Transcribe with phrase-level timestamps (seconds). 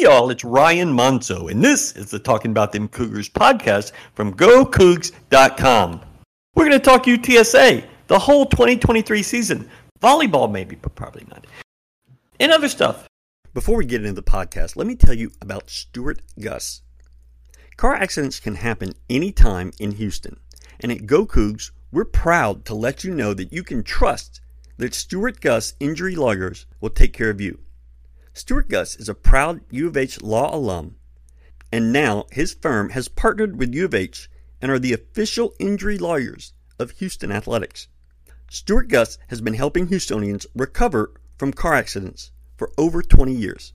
[0.00, 6.00] y'all, it's Ryan Monceaux, and this is the Talking About Them Cougars podcast from GoCoogs.com.
[6.54, 9.68] We're going to talk UTSA, the whole 2023 season.
[10.00, 11.46] Volleyball, maybe, but probably not.
[12.38, 13.06] And other stuff.
[13.52, 16.80] Before we get into the podcast, let me tell you about Stewart Guss.
[17.76, 20.40] Car accidents can happen anytime in Houston,
[20.80, 24.40] and at Go Coogs, we're proud to let you know that you can trust
[24.78, 27.58] that Stewart Guss Injury Lawyers will take care of you.
[28.32, 30.96] Stewart Guss is a proud U of H law alum,
[31.72, 34.30] and now his firm has partnered with U of H
[34.62, 37.88] and are the official injury lawyers of Houston Athletics.
[38.48, 43.72] Stewart Guss has been helping Houstonians recover from car accidents for over 20 years.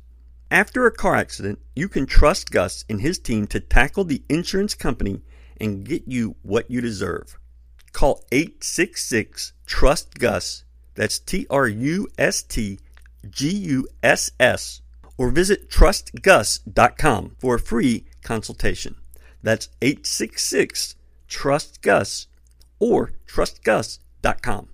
[0.49, 4.73] After a car accident, you can trust Gus and his team to tackle the insurance
[4.73, 5.21] company
[5.59, 7.37] and get you what you deserve.
[7.91, 10.63] Call 866 Trust Guss.
[10.93, 12.79] That's T R U S T
[13.29, 14.81] G U S S,
[15.17, 18.95] or visit trustguss.com for a free consultation.
[19.43, 20.95] That's 866
[21.27, 22.27] Trust Guss
[22.79, 24.69] or trustguss.com.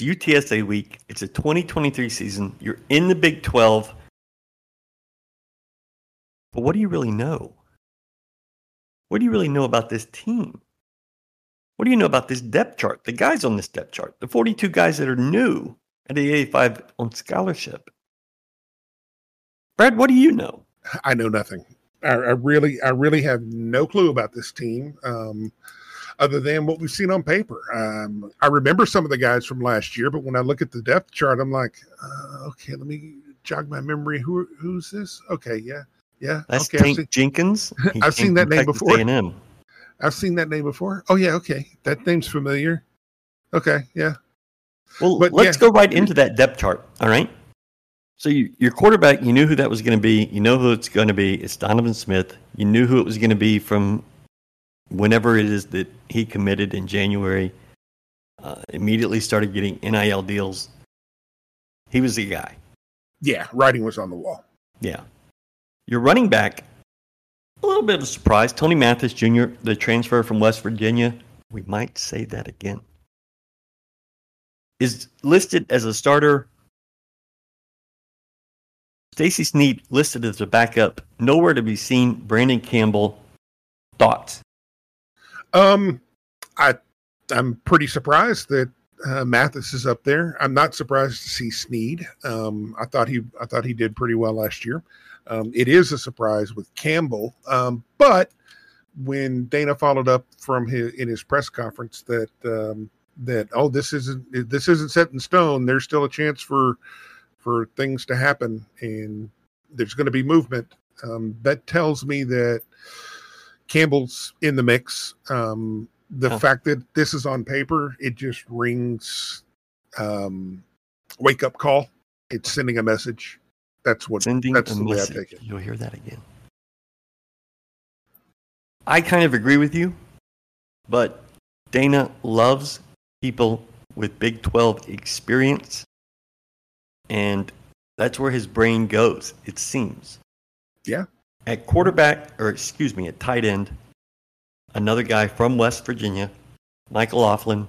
[0.00, 0.98] UTSA week.
[1.08, 2.54] It's a 2023 season.
[2.60, 3.94] You're in the Big 12.
[6.52, 7.54] But what do you really know?
[9.08, 10.60] What do you really know about this team?
[11.76, 13.04] What do you know about this depth chart?
[13.04, 15.76] The guys on this depth chart, the 42 guys that are new
[16.08, 17.90] at the 85 on scholarship.
[19.78, 20.64] Brad, what do you know?
[21.04, 21.64] I know nothing.
[22.02, 24.98] I, I really, I really have no clue about this team.
[25.04, 25.52] Um,
[26.20, 27.60] other than what we've seen on paper.
[27.74, 30.70] Um, I remember some of the guys from last year, but when I look at
[30.70, 34.20] the depth chart, I'm like, uh, okay, let me jog my memory.
[34.20, 35.20] Who who's this?
[35.30, 35.82] Okay, yeah,
[36.20, 36.42] yeah.
[36.48, 37.72] That's okay, Tank I've seen, Jenkins.
[37.94, 39.00] He I've seen that name before.
[39.00, 39.34] A&M.
[40.02, 41.04] I've seen that name before.
[41.08, 42.84] Oh yeah, okay, that name's familiar.
[43.52, 44.14] Okay, yeah.
[45.00, 45.60] Well, But, let's yeah.
[45.60, 46.86] go right into that depth chart.
[47.00, 47.30] All right.
[48.16, 50.24] So you, your quarterback, you knew who that was going to be.
[50.26, 51.36] You know who it's going to be.
[51.42, 52.36] It's Donovan Smith.
[52.56, 54.04] You knew who it was going to be from
[54.90, 57.52] whenever it is that he committed in January.
[58.42, 60.70] Uh, immediately started getting NIL deals.
[61.90, 62.56] He was the guy.
[63.20, 64.44] Yeah, writing was on the wall.
[64.80, 65.00] Yeah.
[65.86, 66.64] Your running back,
[67.62, 68.52] a little bit of a surprise.
[68.52, 71.14] Tony Mathis Jr., the transfer from West Virginia.
[71.52, 72.80] We might say that again.
[74.78, 76.46] Is listed as a starter.
[79.12, 81.02] Stacy Sneed listed as a backup.
[81.18, 82.14] Nowhere to be seen.
[82.14, 83.20] Brandon Campbell.
[83.98, 84.40] Thoughts?
[85.52, 86.00] Um,
[86.56, 86.74] I
[87.32, 88.70] I'm pretty surprised that
[89.06, 90.36] uh, Mathis is up there.
[90.40, 92.06] I'm not surprised to see Sneed.
[92.24, 94.82] Um, I thought he I thought he did pretty well last year.
[95.26, 98.32] Um, it is a surprise with Campbell, um, but
[99.04, 103.92] when Dana followed up from his in his press conference that um, that oh this
[103.92, 105.66] isn't this isn't set in stone.
[105.66, 106.78] There's still a chance for
[107.38, 109.30] for things to happen, and
[109.72, 110.74] there's going to be movement.
[111.02, 112.62] Um, that tells me that
[113.70, 115.14] Campbell's in the mix.
[115.30, 119.44] Um, the fact that this is on paper, it just rings
[119.96, 120.62] um,
[121.20, 121.88] wake up call.
[122.30, 123.38] It's sending a message.
[123.84, 125.16] That's what Sending that's a the way I message.
[125.16, 125.38] take it.
[125.42, 126.20] You'll hear that again.
[128.86, 129.94] I kind of agree with you,
[130.88, 131.22] but
[131.70, 132.80] Dana loves
[133.22, 133.64] people
[133.94, 135.84] with Big 12 experience,
[137.08, 137.52] and
[137.96, 140.18] that's where his brain goes, it seems.
[140.84, 141.04] Yeah.
[141.46, 143.70] At quarterback, or excuse me, at tight end,
[144.74, 146.30] another guy from West Virginia,
[146.90, 147.66] Michael Laughlin.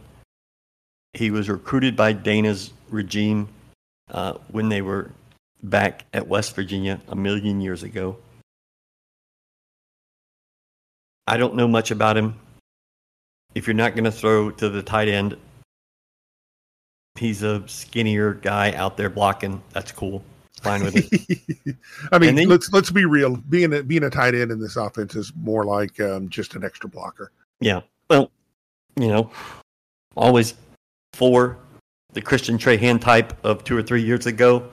[1.14, 3.48] He was recruited by Dana's regime
[4.12, 5.12] uh, when they were
[5.64, 8.18] back at West Virginia a million years ago.
[11.28, 12.36] I don't know much about him.
[13.56, 15.38] If you're not going to throw to the tight end,
[17.16, 19.62] he's a skinnier guy out there blocking.
[19.72, 20.24] That's cool.
[20.62, 21.76] Fine with it.
[22.12, 23.36] I mean, then- let's let's be real.
[23.38, 26.64] Being a being a tight end in this offense is more like um, just an
[26.64, 27.32] extra blocker.
[27.60, 27.82] Yeah.
[28.10, 28.32] Well,
[29.00, 29.32] you know,
[30.16, 30.54] always
[31.14, 31.58] for
[32.14, 34.70] the Christian Trahan type of two or three years ago.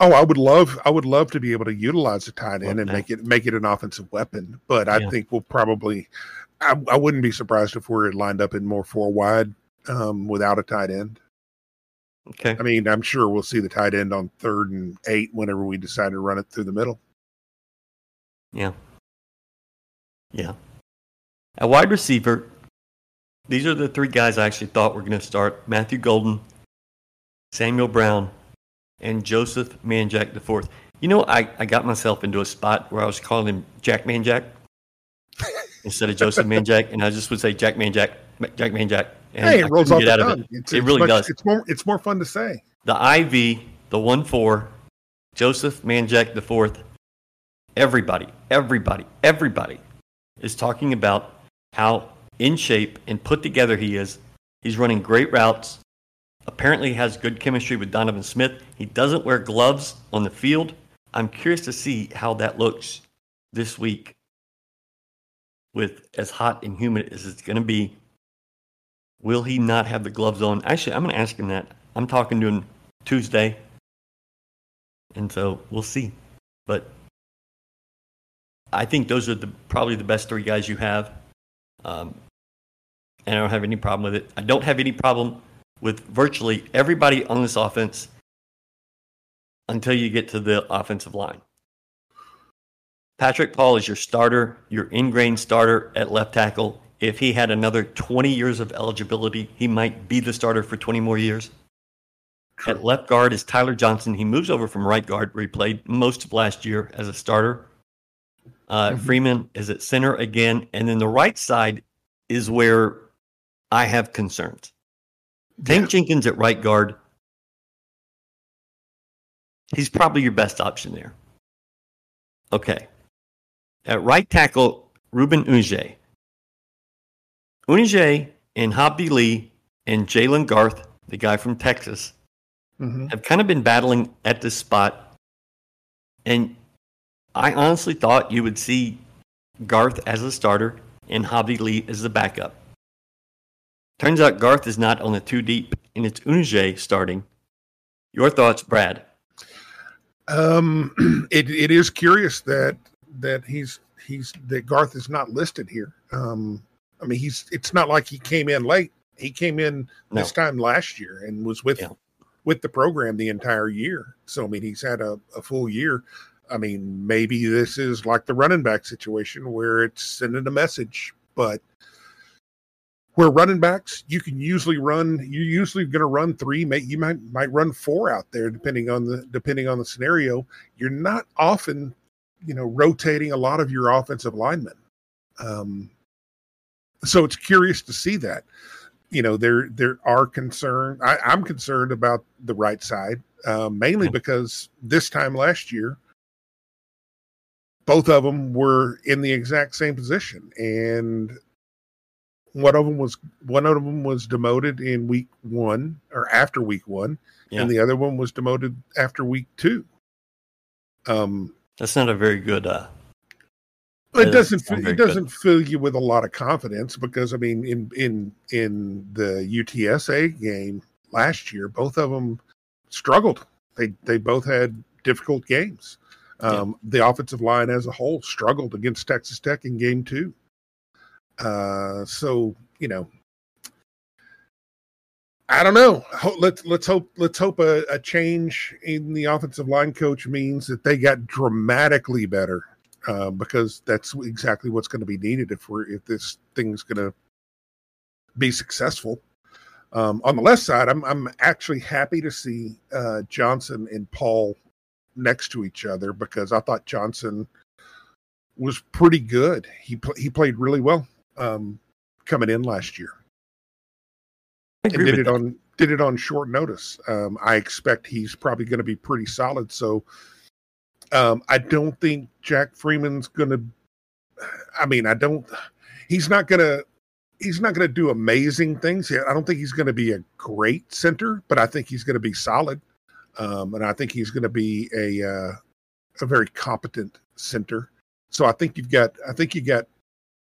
[0.00, 2.80] Oh, I would love I would love to be able to utilize a tight end
[2.80, 2.92] and that.
[2.92, 4.60] make it make it an offensive weapon.
[4.66, 5.10] But I Yeah.
[5.10, 6.08] think we'll probably
[6.60, 9.54] I, I wouldn't be surprised if we're lined up in more four wide
[9.88, 11.20] um, without a tight end.
[12.28, 12.56] Okay.
[12.58, 15.76] I mean, I'm sure we'll see the tight end on third and eight whenever we
[15.76, 17.00] decide to run it through the middle.
[18.52, 18.72] Yeah.
[20.32, 20.52] Yeah.
[21.58, 22.48] At wide receiver,
[23.48, 26.40] these are the three guys I actually thought were going to start: Matthew Golden,
[27.52, 28.30] Samuel Brown,
[29.00, 30.68] and Joseph Manjack the fourth.
[31.00, 34.04] You know, I, I got myself into a spot where I was calling him Jack
[34.04, 34.44] Manjack
[35.84, 38.12] instead of Joseph Manjack, and I just would say Jack Manjack,
[38.56, 39.08] Jack Manjack.
[39.34, 40.40] And hey, it rolls off the tongue.
[40.40, 40.46] it.
[40.50, 41.30] It's, it it's really much- does.
[41.30, 41.64] It's more.
[41.66, 42.62] It's more fun to say.
[42.84, 43.60] The IV,
[43.90, 44.68] the one four,
[45.34, 46.82] Joseph Manjack the fourth.
[47.76, 49.80] Everybody, everybody, everybody
[50.40, 51.34] is talking about
[51.72, 54.18] how in shape and put together he is.
[54.62, 55.78] He's running great routes.
[56.46, 58.62] Apparently has good chemistry with Donovan Smith.
[58.76, 60.74] He doesn't wear gloves on the field.
[61.14, 63.02] I'm curious to see how that looks
[63.52, 64.14] this week
[65.74, 67.96] with as hot and humid as it's going to be.
[69.22, 70.64] Will he not have the gloves on?
[70.64, 71.66] Actually, I'm going to ask him that.
[71.94, 72.64] I'm talking to him
[73.04, 73.56] Tuesday.
[75.14, 76.12] And so we'll see.
[76.66, 76.88] But
[78.72, 81.12] I think those are the probably the best three guys you have.
[81.84, 82.14] Um,
[83.26, 84.30] and I don't have any problem with it.
[84.36, 85.42] I don't have any problem
[85.80, 88.08] with virtually everybody on this offense
[89.68, 91.40] until you get to the offensive line.
[93.18, 96.80] Patrick Paul is your starter, your ingrained starter at left tackle.
[97.00, 101.00] If he had another 20 years of eligibility, he might be the starter for 20
[101.00, 101.50] more years.
[102.66, 104.12] At left guard is Tyler Johnson.
[104.12, 107.14] He moves over from right guard, where he played most of last year as a
[107.14, 107.66] starter.
[108.68, 109.00] Uh, Mhm.
[109.00, 110.68] Freeman is at center again.
[110.74, 111.82] And then the right side
[112.28, 112.98] is where
[113.72, 114.72] I have concerns.
[115.64, 116.96] Tank Jenkins at right guard.
[119.74, 121.14] He's probably your best option there.
[122.52, 122.88] Okay.
[123.86, 125.96] At right tackle, Reuben Unije.
[127.70, 129.52] Unije and Hobby Lee
[129.86, 132.12] and Jalen Garth, the guy from Texas,
[132.78, 135.14] hmm have kind of been battling at this spot.
[136.26, 136.56] And
[137.34, 138.98] I honestly thought you would see
[139.66, 140.76] Garth as a starter
[141.08, 142.54] and Hobby Lee as the backup.
[144.00, 147.22] Turns out Garth is not on the two deep, and it's Unije starting.
[148.12, 149.04] Your thoughts, Brad?
[150.26, 152.76] Um, it it is curious that
[153.20, 155.92] that he's he's that Garth is not listed here.
[156.10, 156.62] Um,
[157.02, 158.92] I mean, he's it's not like he came in late.
[159.16, 160.20] He came in No.
[160.20, 161.88] this time last year and was with Yeah.
[162.44, 164.16] with the program the entire year.
[164.26, 166.02] So I mean, he's had a, a full year.
[166.50, 171.14] I mean, maybe this is like the running back situation where it's sending a message,
[171.36, 171.62] but
[173.14, 176.96] where running backs you can usually run you're usually going to run three may, you
[176.96, 180.46] might might run four out there depending on the depending on the scenario
[180.78, 181.94] you're not often
[182.46, 184.74] you know rotating a lot of your offensive linemen
[185.40, 185.90] um
[187.04, 188.44] so it's curious to see that
[189.10, 194.08] you know there there are concern I, i'm concerned about the right side uh, mainly
[194.08, 195.96] because this time last year
[197.86, 201.32] both of them were in the exact same position and
[202.52, 203.16] one of them was
[203.46, 207.16] one of them was demoted in week one or after week one
[207.50, 207.62] Yeah.
[207.62, 209.84] and the other one was demoted after week two
[211.06, 212.66] um That's not a very good.
[212.66, 212.88] Uh,
[214.14, 214.96] it doesn't doesn't it good.
[214.96, 219.46] doesn't fill you with a lot of confidence because I mean in in in the
[219.48, 222.40] UTSA game last year, both of them
[222.88, 223.46] struggled.
[223.76, 225.98] They they both had difficult games.
[226.40, 230.32] Um, The offensive line as a whole struggled against Texas Tech in game two.
[231.38, 233.08] Uh, so you know,
[235.48, 236.04] I don't know.
[236.38, 240.82] Let's let's hope let's hope a, a change in the offensive line coach means that
[240.82, 242.64] they got dramatically better
[243.06, 246.96] uh, because that's exactly what's going to be needed if we're if this thing's going
[246.96, 247.14] to
[248.38, 249.20] be successful.
[249.92, 254.56] Um, on the left side, I'm I'm actually happy to see uh, Johnson and Paul
[255.16, 257.46] next to each other because I thought Johnson
[258.56, 259.66] was pretty good.
[259.82, 261.78] He pl- he played really well um,
[262.24, 263.14] coming in last year
[264.84, 265.32] I and did it that.
[265.32, 266.98] on did it on short notice.
[267.08, 269.72] Um, I expect he's probably going to be pretty solid.
[269.72, 270.04] So
[271.12, 273.62] um, I don't think Jack Freeman's to.
[274.80, 275.46] I mean, I don't.
[276.08, 276.84] He's not to.
[277.40, 279.10] He's not to do amazing things.
[279.10, 282.34] I don't think he's to be a great center, but I think he's to be
[282.34, 282.80] solid,
[283.38, 285.52] um, and I think he's to be a uh,
[286.20, 287.90] a very competent center.
[288.30, 289.14] So I think you've got.
[289.28, 289.86] I think you got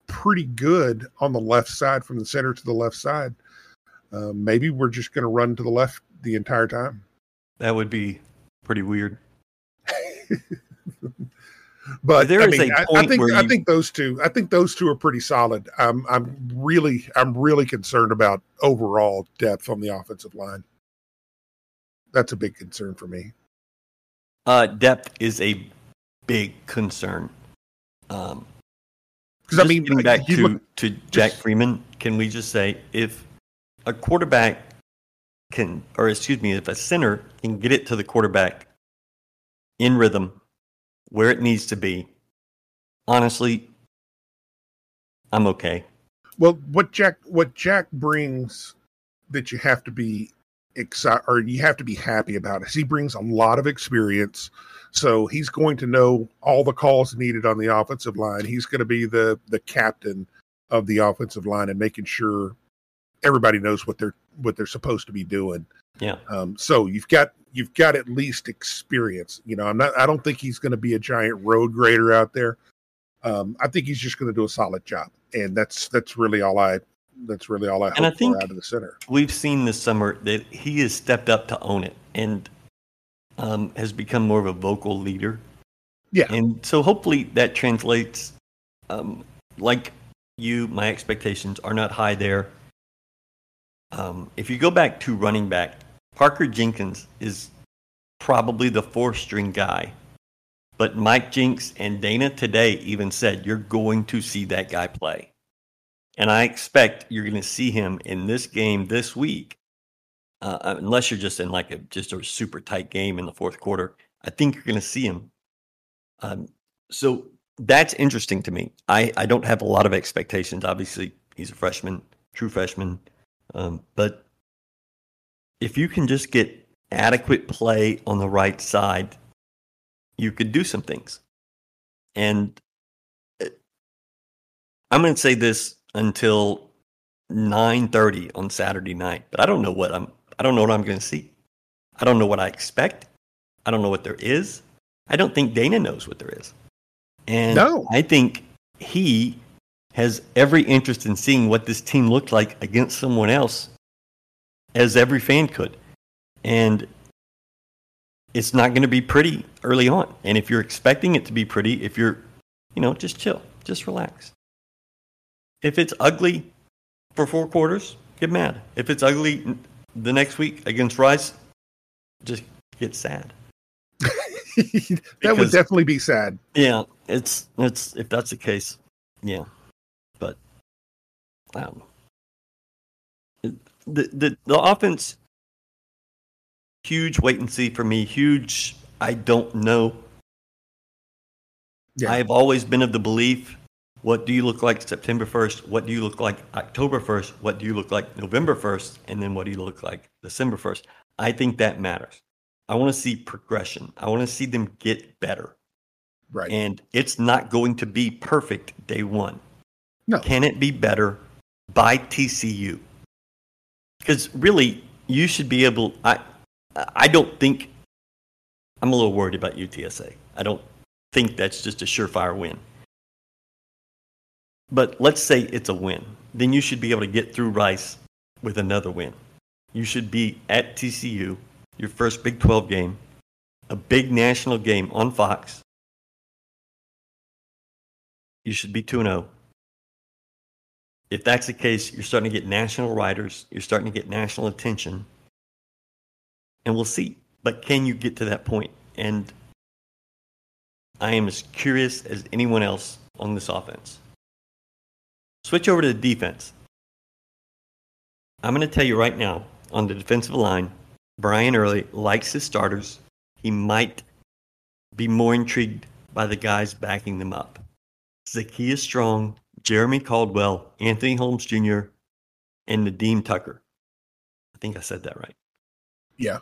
[0.06, 3.34] pretty good on the left side from the center to the left side.
[4.12, 7.04] Uh, maybe we're just going to run to the left the entire time.
[7.58, 8.18] That would be
[8.64, 9.18] pretty weird.
[12.04, 14.20] But There I is mean, a I- I, point think where I think those two.
[14.22, 15.68] I think those two are pretty solid.
[15.78, 20.62] I'm I'm really I'm really concerned about overall depth on the offensive line.
[22.12, 23.32] That's a big concern for me.
[24.46, 25.66] Uh, depth is a
[26.26, 27.28] big concern.
[28.08, 28.46] Um,
[29.42, 33.26] Because I mean, getting back to look, to Jack Freeman, can we just say if
[33.86, 34.58] a quarterback
[35.52, 38.66] can, or excuse me, if a center can get it to the quarterback
[39.80, 40.40] in rhythm
[41.08, 42.06] where it needs to be,
[43.08, 43.68] honestly,
[45.32, 45.84] I'm okay.
[46.38, 48.74] Well, what Jack what Jack brings
[49.30, 50.30] that you have to be
[50.76, 54.50] excited or you have to be happy about is he brings a lot of experience.
[54.92, 58.44] So he's going to know all the calls needed on the offensive line.
[58.44, 60.28] He's going to be the the captain
[60.70, 62.54] of the offensive line and making sure
[63.22, 65.66] everybody knows what they're what they're supposed to be doing.
[65.98, 66.16] Yeah.
[66.28, 69.40] Um, so you've got you've got at least experience.
[69.44, 69.96] You know, I'm not.
[69.98, 72.58] I don't think he's going to be a giant road grader out there.
[73.22, 76.40] Um, I think he's just going to do a solid job, and that's that's really
[76.40, 76.80] all I
[77.26, 78.96] that's really all I And I think- for out of the center.
[79.08, 82.48] We've seen this summer that he has stepped up to own it and
[83.38, 85.38] um, has become more of a vocal leader.
[86.12, 86.32] Yeah.
[86.32, 88.32] And so hopefully that translates.
[88.88, 89.24] Um,
[89.58, 89.92] like
[90.36, 92.48] you, my expectations are not high there.
[93.92, 95.76] Um, if you go back to running back,
[96.14, 97.50] Parker Jenkins is
[98.18, 99.92] probably the fourth string guy.
[100.76, 105.32] But Mike Jinks and Dana today even said you're going to see that guy play.
[106.16, 109.58] And I expect you're going to see him in this game this week,
[110.40, 113.60] uh, unless you're just in like a just a super tight game in the fourth
[113.60, 113.94] quarter.
[114.24, 115.30] I think you're going to see him.
[116.20, 116.48] Um,
[116.90, 117.26] so
[117.58, 118.72] that's interesting to me.
[118.88, 120.64] I, I don't have a lot of expectations.
[120.64, 122.98] Obviously, he's a freshman, true freshman.
[123.54, 124.24] Um, but
[125.60, 129.16] if you can just get adequate play on the right side,
[130.16, 131.20] you could do some things.
[132.14, 132.60] And
[133.42, 133.46] uh,
[134.90, 136.70] I'm going to say this until
[137.30, 140.82] 9:30 on Saturday night, but I don't know what I'm I don't know what I'm
[140.82, 141.30] going to see.
[141.98, 143.06] I don't know what I expect.
[143.66, 144.62] I don't know what there is.
[145.08, 146.54] I don't think Dana knows what there is.
[147.28, 147.86] And No.
[147.90, 148.44] I think
[148.78, 149.38] he
[149.92, 153.68] has every interest in seeing what this team looked like against someone else
[154.74, 155.76] as every fan could.
[156.44, 156.86] And
[158.34, 160.12] it's not going to be pretty early on.
[160.24, 162.18] And if you're expecting it to be pretty, if you're,
[162.74, 164.32] you know, just chill, just relax.
[165.62, 166.50] If it's ugly
[167.14, 168.60] for four quarters, get mad.
[168.76, 169.56] If it's ugly
[169.96, 171.34] the next week against Rice,
[172.24, 172.44] just
[172.78, 173.32] get sad.
[174.00, 176.38] that would definitely be sad.
[176.54, 178.78] Yeah, it's it's if that's the case,
[179.22, 179.44] yeah.
[181.52, 181.86] But I don't know.
[183.42, 183.54] It-
[183.86, 185.16] The the the offense
[186.84, 188.04] huge wait and see for me.
[188.04, 189.96] Huge I don't know.
[191.96, 192.12] Yeah.
[192.12, 193.56] I have always been of the belief
[194.02, 195.68] what do you look like September 1st?
[195.68, 197.32] What do you look like October 1st?
[197.42, 198.98] What do you look like November 1st?
[199.08, 200.84] And then what do you look like December 1st?
[201.18, 202.22] I think that matters.
[202.68, 203.92] I want to see progression.
[203.98, 205.56] I want to see them get better.
[206.32, 206.50] Right.
[206.50, 209.38] And it's not going to be perfect day one.
[210.06, 210.18] No.
[210.20, 211.18] Can it be better
[211.74, 212.78] by TCU?
[213.98, 215.92] Because really, you should be able.
[216.04, 216.20] I,
[216.74, 217.68] I don't think.
[218.82, 220.14] I'm a little worried about UTSA.
[220.36, 220.62] I don't
[221.12, 222.58] think that's just a surefire win.
[224.72, 226.04] But let's say it's a win.
[226.32, 227.98] Then you should be able to get through Rice
[228.42, 229.12] with another win.
[229.72, 231.36] You should be at TCU,
[231.76, 232.98] your first Big 12 game,
[233.68, 235.60] a big national game on Fox.
[238.44, 239.28] You should be 2 0.
[241.10, 244.46] If that's the case, you're starting to get national writers, you're starting to get national
[244.46, 245.04] attention.
[246.64, 247.16] And we'll see.
[247.42, 248.70] But can you get to that point?
[248.96, 249.32] And
[251.00, 253.98] I am as curious as anyone else on this offense.
[255.44, 256.52] Switch over to the defense.
[258.42, 260.70] I'm going to tell you right now on the defensive line,
[261.18, 263.00] Brian Early likes his starters.
[263.42, 264.02] He might
[264.96, 267.58] be more intrigued by the guys backing them up.
[268.28, 271.80] Zakiya Strong, Jeremy Caldwell, Anthony Holmes Jr.,
[272.66, 273.62] and Nadeem Tucker.
[274.54, 275.34] I think I said that right.
[276.18, 276.38] yeah.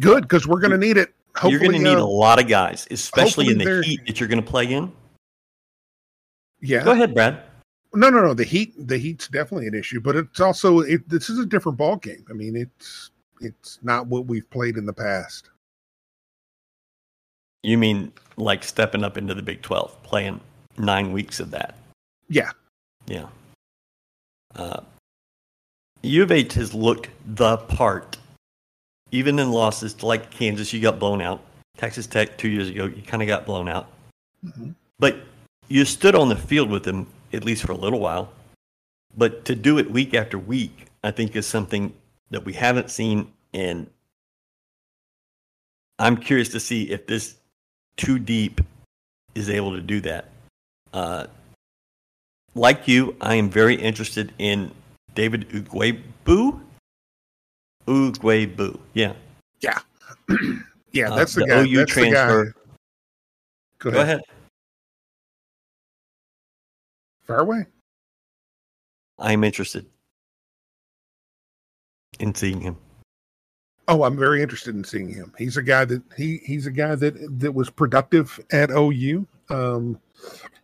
[0.00, 1.14] Good, because we're going to need it.
[1.36, 4.18] Hopefully, you're going to need uh, a lot of guys, especially in the heat that
[4.18, 4.92] you're going to play in.
[6.60, 6.82] yeah.
[6.82, 7.42] Go ahead, Brad.
[7.94, 8.34] No, no, no.
[8.34, 11.78] The heat, the heat's definitely an issue, but it's also it, this is a different
[11.78, 12.24] ball game.
[12.28, 15.50] I mean, it's it's not what we've played in the past.
[17.62, 20.40] You mean like stepping up into the Big 12, playing
[20.76, 21.76] nine weeks of that?
[22.28, 22.50] Yeah,
[23.06, 23.28] Yeah.
[24.54, 24.80] Uh,
[26.02, 28.16] U of H has looked the part.
[29.10, 31.42] Even in losses to like Kansas, you got blown out.
[31.76, 33.88] Texas Tech two years ago, you kind of got blown out.
[34.44, 34.74] Mhm.
[34.98, 35.16] But
[35.68, 38.32] you stood on the field with them at least for a little while.
[39.16, 41.94] But to do it week after week, I think is something
[42.30, 43.32] that we haven't seen.
[43.52, 43.90] And
[45.98, 47.36] I'm curious to see if this
[47.98, 48.62] too deep
[49.34, 50.30] is able to do that.
[50.94, 51.26] Uh,
[52.54, 54.70] like you, I am very interested in
[55.14, 56.58] David Ugwoegbu.
[57.86, 59.12] Ugwoegbu, yeah.
[59.60, 59.78] Yeah.
[60.92, 61.60] yeah, Uh, that's the, the guy.
[61.64, 62.10] OU that's the guy.
[62.10, 62.54] transfer.
[63.80, 64.06] Go Go ahead.
[64.16, 64.20] ahead.
[67.26, 67.66] Fire away.
[69.18, 69.84] I am interested
[72.18, 72.76] in seeing him.
[73.90, 75.32] Oh, I'm very interested in seeing him.
[75.38, 79.26] He's a guy that he he's a guy that that was productive at OU.
[79.48, 79.98] Um,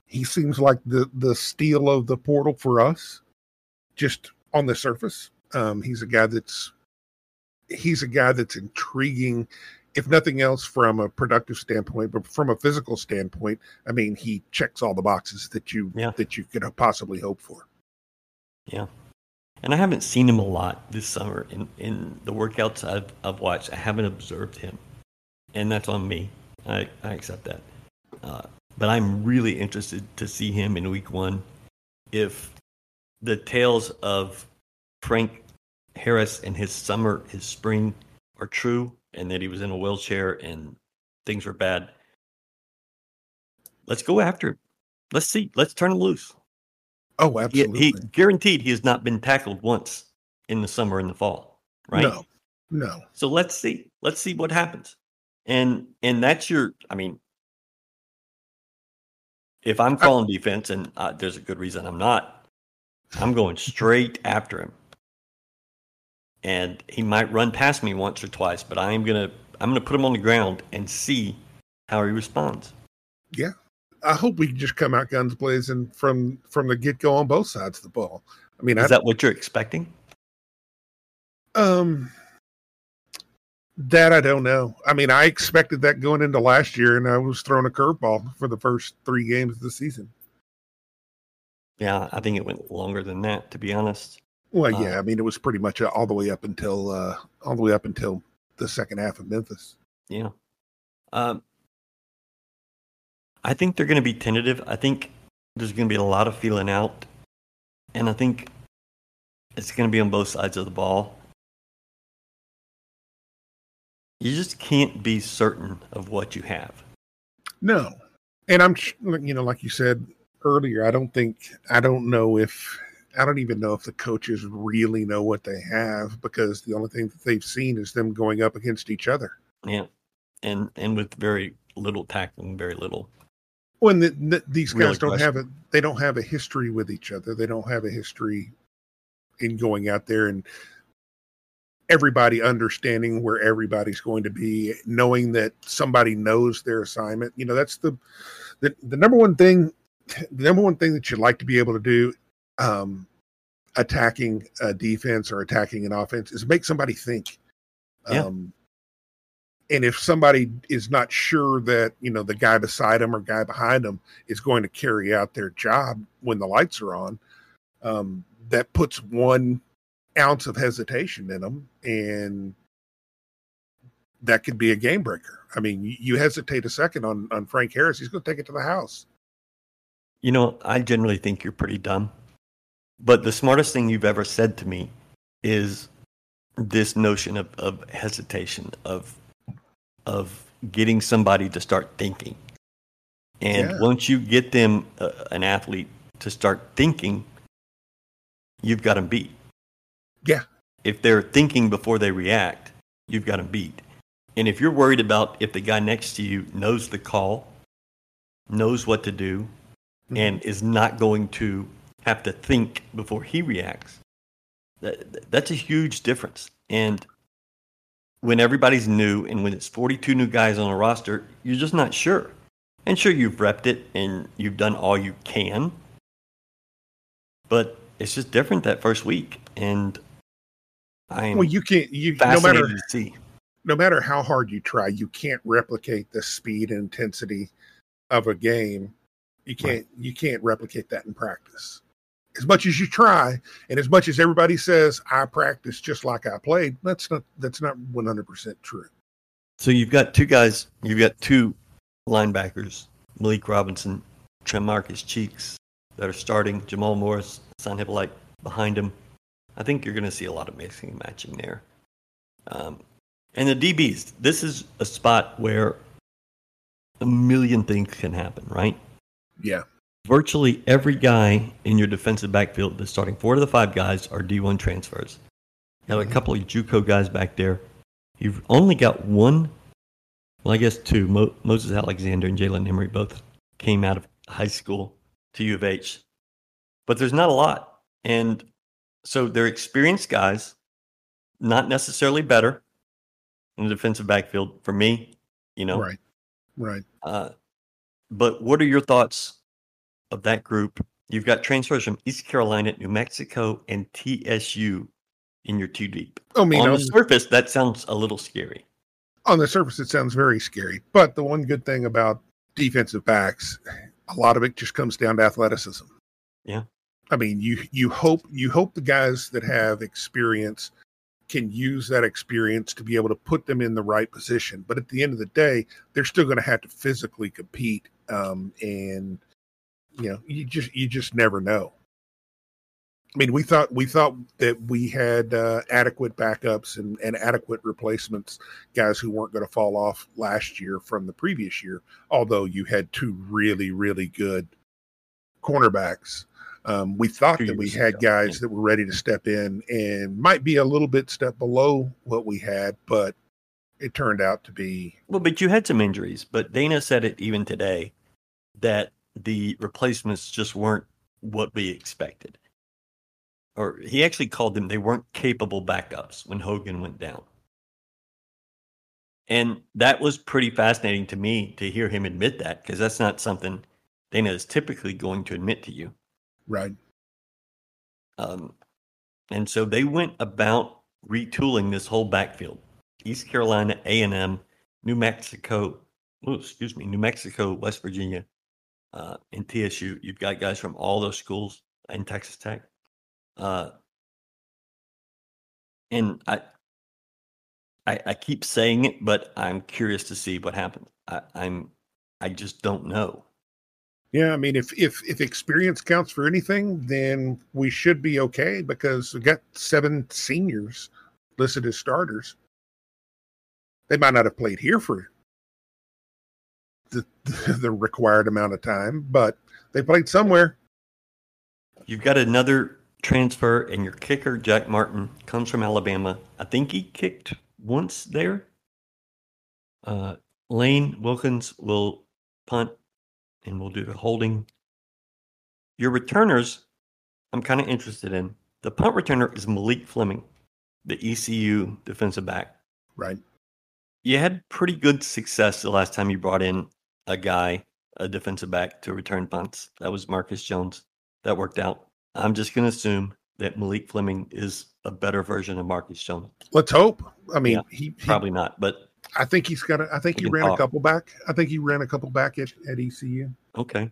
[0.07, 3.23] he seems like the the steal of the portal for us,
[3.97, 5.31] just on the surface.
[5.54, 6.73] Um, he's a guy that's
[7.71, 9.49] he's a guy that's intriguing,
[9.95, 13.59] if nothing else, from a productive standpoint, but from a physical standpoint.
[13.88, 16.11] I mean, he checks all the boxes that you Yeah.
[16.16, 17.66] that you could possibly hope for.
[18.66, 18.87] Yeah.
[19.63, 23.41] And I haven't seen him a lot this summer in, in the workouts I've, I've
[23.41, 23.73] watched.
[23.73, 24.77] I haven't observed him.
[25.55, 26.29] And that's on me.
[26.67, 27.61] I, I accept that.
[28.23, 28.43] Uh,
[28.77, 31.43] but I'm really interested to see him in week one.
[32.13, 32.53] If
[33.23, 34.47] the tales of
[35.03, 35.43] Frank
[35.97, 37.95] Harris and his summer, his spring
[38.41, 40.75] are true, and that he was in a wheelchair and
[41.25, 41.89] things were bad,
[43.87, 44.59] let's go after him.
[45.13, 45.51] Let's see.
[45.55, 46.35] Let's turn him loose.
[47.18, 47.78] Oh, absolutely.
[47.78, 50.06] he guaranteed he has not been tackled once
[50.49, 52.02] in the summer and the fall, right?
[52.02, 52.26] No,
[52.71, 53.00] no.
[53.12, 53.90] So let's see.
[54.02, 54.97] Let's see what happens.
[55.47, 56.73] And and that's your.
[56.90, 57.21] I mean,
[59.62, 62.47] if I'm calling defense, and uh, there's a good reason I'm not,
[63.21, 64.73] I'm going straight after him.
[66.42, 69.30] And he might run past me once or twice, but I'm gonna
[69.61, 71.37] I'm gonna put him on the ground and see
[71.88, 72.73] how he responds.
[74.05, 77.27] I hope we can just come out guns blazing from from the get go on
[77.27, 78.23] both sides of the ball.
[78.61, 79.93] I mean, Is I, that what you're expecting?
[81.57, 82.11] um,
[83.77, 84.75] that I don't know.
[84.87, 88.35] I mean, I expected that going into last year, and I was throwing a curveball
[88.37, 90.09] for the first three games of the season.
[91.79, 94.21] Yeah, I think it went longer than that, to be honest.
[94.53, 97.17] Well, Uh, yeah, I mean, it was pretty much all the way up until uh
[97.43, 98.23] all the way up until
[98.57, 99.75] the second half of Memphis.
[100.09, 100.29] Yeah.
[101.12, 101.43] Um,
[103.44, 104.62] I think they're going to be tentative.
[104.66, 105.12] I think
[105.57, 107.04] there's going to be a lot of feeling out.
[107.94, 108.48] And I think
[109.57, 111.18] it's going to be on both sides of the ball.
[114.20, 116.72] You just can't be certain of what you have.
[117.61, 117.90] No,
[118.48, 120.07] and I'm you know, like you said
[120.44, 121.37] earlier, I don't think
[121.70, 122.78] I don't know if
[123.18, 126.88] I don't even know if the coaches really know what they have because the only
[126.88, 129.33] thing that they've seen is them going up against each other.
[129.66, 129.87] Yeah.
[130.42, 133.09] And and with very little tackling, very little.
[133.85, 136.90] When the, the, these guys Really don't have a they don't have a history with
[136.90, 137.35] each other.
[137.35, 138.51] They don't have a history
[139.40, 140.42] in going out there and
[141.90, 147.35] everybody understanding where everybody's going to be, knowing that somebody knows their assignment.
[147.37, 147.94] You know, that's the
[148.61, 149.70] the, the number one thing
[150.33, 152.14] the number one thing that you'd like to be able to do
[152.57, 153.07] um
[153.77, 157.38] attacking a defense or attacking an offense is make somebody think.
[158.11, 158.25] Yeah.
[158.25, 158.53] Um
[159.70, 163.44] and if somebody is not sure that you know the guy beside them or guy
[163.44, 167.18] behind them is going to carry out their job when the lights are on
[167.83, 169.61] um, that puts one
[170.18, 172.55] ounce of hesitation in them and
[174.22, 177.72] that could be a game breaker i mean you, hesitate a second on on frank
[177.74, 179.07] harris he's going to take it to the house
[180.24, 182.11] You know, I generally think you're pretty dumb.
[182.98, 184.88] But the smartest thing you've ever said to me
[185.42, 185.90] is
[186.57, 189.18] this notion of, of hesitation, of
[190.07, 192.37] of getting somebody to start thinking.
[193.40, 193.81] And Yeah.
[193.81, 195.88] once you get them, uh, an athlete,
[196.21, 197.25] to start thinking,
[198.62, 199.31] you've got them beat.
[200.25, 200.45] Yeah.
[200.85, 202.73] If they're thinking before they react,
[203.09, 203.83] you've got them beat.
[204.37, 207.47] And if you're worried about if the guy next to you knows the call,
[208.49, 209.49] knows what to do,
[210.14, 211.69] and is not going to
[212.03, 213.99] have to think before he reacts.
[214.81, 216.51] That, that's a huge difference.
[216.69, 217.07] And
[218.25, 221.93] when everybody's new and when it's 42 new guys on a roster, you're just not
[221.93, 222.31] sure.
[222.87, 225.71] And sure, you've repped it and you've done all you can,
[227.51, 229.43] but it's just different that first week.
[229.59, 229.99] And
[231.11, 233.15] I'm well you can't you no matter to see.
[233.65, 237.51] no matter how hard you try you can't replicate the speed and intensity
[238.11, 238.93] of a game
[239.45, 241.83] you can't you can't replicate that in practice
[242.37, 246.27] as much as you try and as much as everybody says i practice just like
[246.27, 248.87] i played that's not that's not 100% true
[249.59, 251.55] So you've got two guys, you've got two
[252.09, 252.87] linebackers,
[253.20, 254.03] Malik Robinson,
[254.44, 255.57] Trem Marcus Cheeks,
[255.97, 258.11] that are starting, Jamal Morris, Son Hippolyte
[258.42, 258.92] behind him.
[259.57, 261.62] I think you're going to see a lot of mixing and matching there.
[262.49, 262.81] Um,
[263.37, 265.77] and the DBs, this is a spot where
[267.01, 268.77] a million things can happen, right?
[269.42, 269.62] Yeah.
[270.07, 274.21] Virtually every guy in your defensive backfield, the starting four to the five guys, are
[274.21, 275.19] D1 transfers.
[275.87, 277.61] You have a couple of JUCO guys back there.
[278.19, 279.51] You've only got one,
[280.43, 281.09] well, I guess two.
[281.09, 283.23] Mo- Moses Alexander and Jalen Emery both
[283.59, 284.95] came out of high school
[285.35, 286.03] to U of H,
[286.87, 287.81] but there's not a lot.
[288.05, 288.45] And
[289.05, 290.55] so they're experienced guys,
[291.40, 292.62] not necessarily better
[293.57, 295.17] in the defensive backfield for me,
[295.57, 295.79] you know.
[295.79, 295.99] Right.
[296.57, 296.85] Right.
[297.03, 297.31] Uh,
[298.11, 299.38] but what are your thoughts
[300.14, 300.85] of that group?
[301.11, 304.88] You've got transfers from East Carolina, New Mexico, and TSU
[305.44, 306.18] in your two deep.
[306.37, 308.64] I mean, On on, the surface, that sounds a little scary.
[309.27, 310.81] on the surface, it sounds very scary.
[310.92, 312.22] But the one good thing about
[312.55, 313.59] defensive backs,
[314.09, 315.85] a lot of it just comes down to athleticism.
[316.44, 316.62] Yeah.
[317.11, 320.70] I mean, you you hope you hope the guys that have experience
[321.29, 324.64] can use that experience to be able to put them in the right position.
[324.66, 327.88] But at the end of the day, they're still going to have to physically compete,
[328.09, 329.18] um, and
[329.98, 331.72] you know, you just you just never know.
[333.14, 337.61] I mean, we thought we thought that we had uh, adequate backups and, and adequate
[337.62, 338.40] replacements,
[338.74, 341.83] guys who weren't going to fall off last year from the previous year.
[342.11, 344.48] Although you had two really really good
[345.42, 346.24] cornerbacks,
[346.64, 350.42] um, we thought that we had guys that were ready to step in and might
[350.42, 353.14] be a little bit step below what we had, but
[353.78, 356.24] it turned out to be Well, but you had some injuries.
[356.24, 357.92] But Dana said it even today
[358.61, 360.85] that the replacements just weren't
[361.20, 362.38] what we expected.
[363.57, 367.22] Or he actually called them, they weren't capable backups when Hogan went down.
[369.29, 373.20] And that was pretty fascinating to me to hear him admit that because that's not
[373.20, 373.64] something
[374.11, 375.92] Dana is typically going to admit to you.
[376.46, 376.72] right.
[378.18, 378.55] Um,
[379.31, 382.59] and so they went about retooling this whole backfield.
[383.05, 384.40] East Carolina, A and M,
[384.85, 385.79] New Mexico,
[386.27, 388.24] oh, excuse me, New Mexico, West Virginia,
[388.94, 389.98] uh, and TSU.
[390.02, 392.62] You've got guys from all those schools in Texas Tech.
[393.37, 393.70] Uh,
[395.90, 396.40] and I,
[397.87, 400.87] I, I keep saying it, but I'm curious to see what happens.
[401.09, 401.70] I, I'm,
[402.20, 403.24] I just don't know.
[404.12, 408.62] Yeah, I mean, if if if experience counts for anything, then we should be okay
[408.62, 410.90] because we got seven seniors
[411.37, 412.37] listed as starters.
[413.88, 415.11] They might not have played here for
[416.94, 417.04] the
[417.61, 419.38] the required amount of time, but
[419.72, 420.59] they played somewhere.
[421.87, 426.18] You've got another transfer, and your kicker, Jack Martin, comes from Alabama.
[426.38, 428.46] I think he kicked once there.
[429.85, 430.16] Uh,
[430.48, 432.04] Lane Wilkins will
[432.46, 432.70] punt,
[433.44, 434.46] and we'll do the holding.
[435.76, 436.64] Your returners,
[437.33, 438.35] I'm kind of interested in.
[438.62, 440.24] The punt returner is Malik Fleming,
[440.87, 442.57] the ECU defensive back.
[442.96, 443.18] Right.
[444.04, 446.66] You had pretty good success the last time you brought in
[447.07, 447.64] a guy,
[447.99, 449.71] a defensive back, to return punts.
[449.81, 450.85] That was Marcus Jones.
[451.23, 451.87] That worked out.
[452.14, 456.29] I'm just going to assume that Malik Fleming is a better version of Marcus Jones.
[456.53, 457.03] Let's hope.
[457.35, 459.81] I mean, Yeah, he, he Probably not, but I think he's got.
[459.81, 461.11] A, I think he can ran a couple back.
[461.29, 463.31] I think he ran a couple back at, at ECU.
[463.57, 463.90] okay.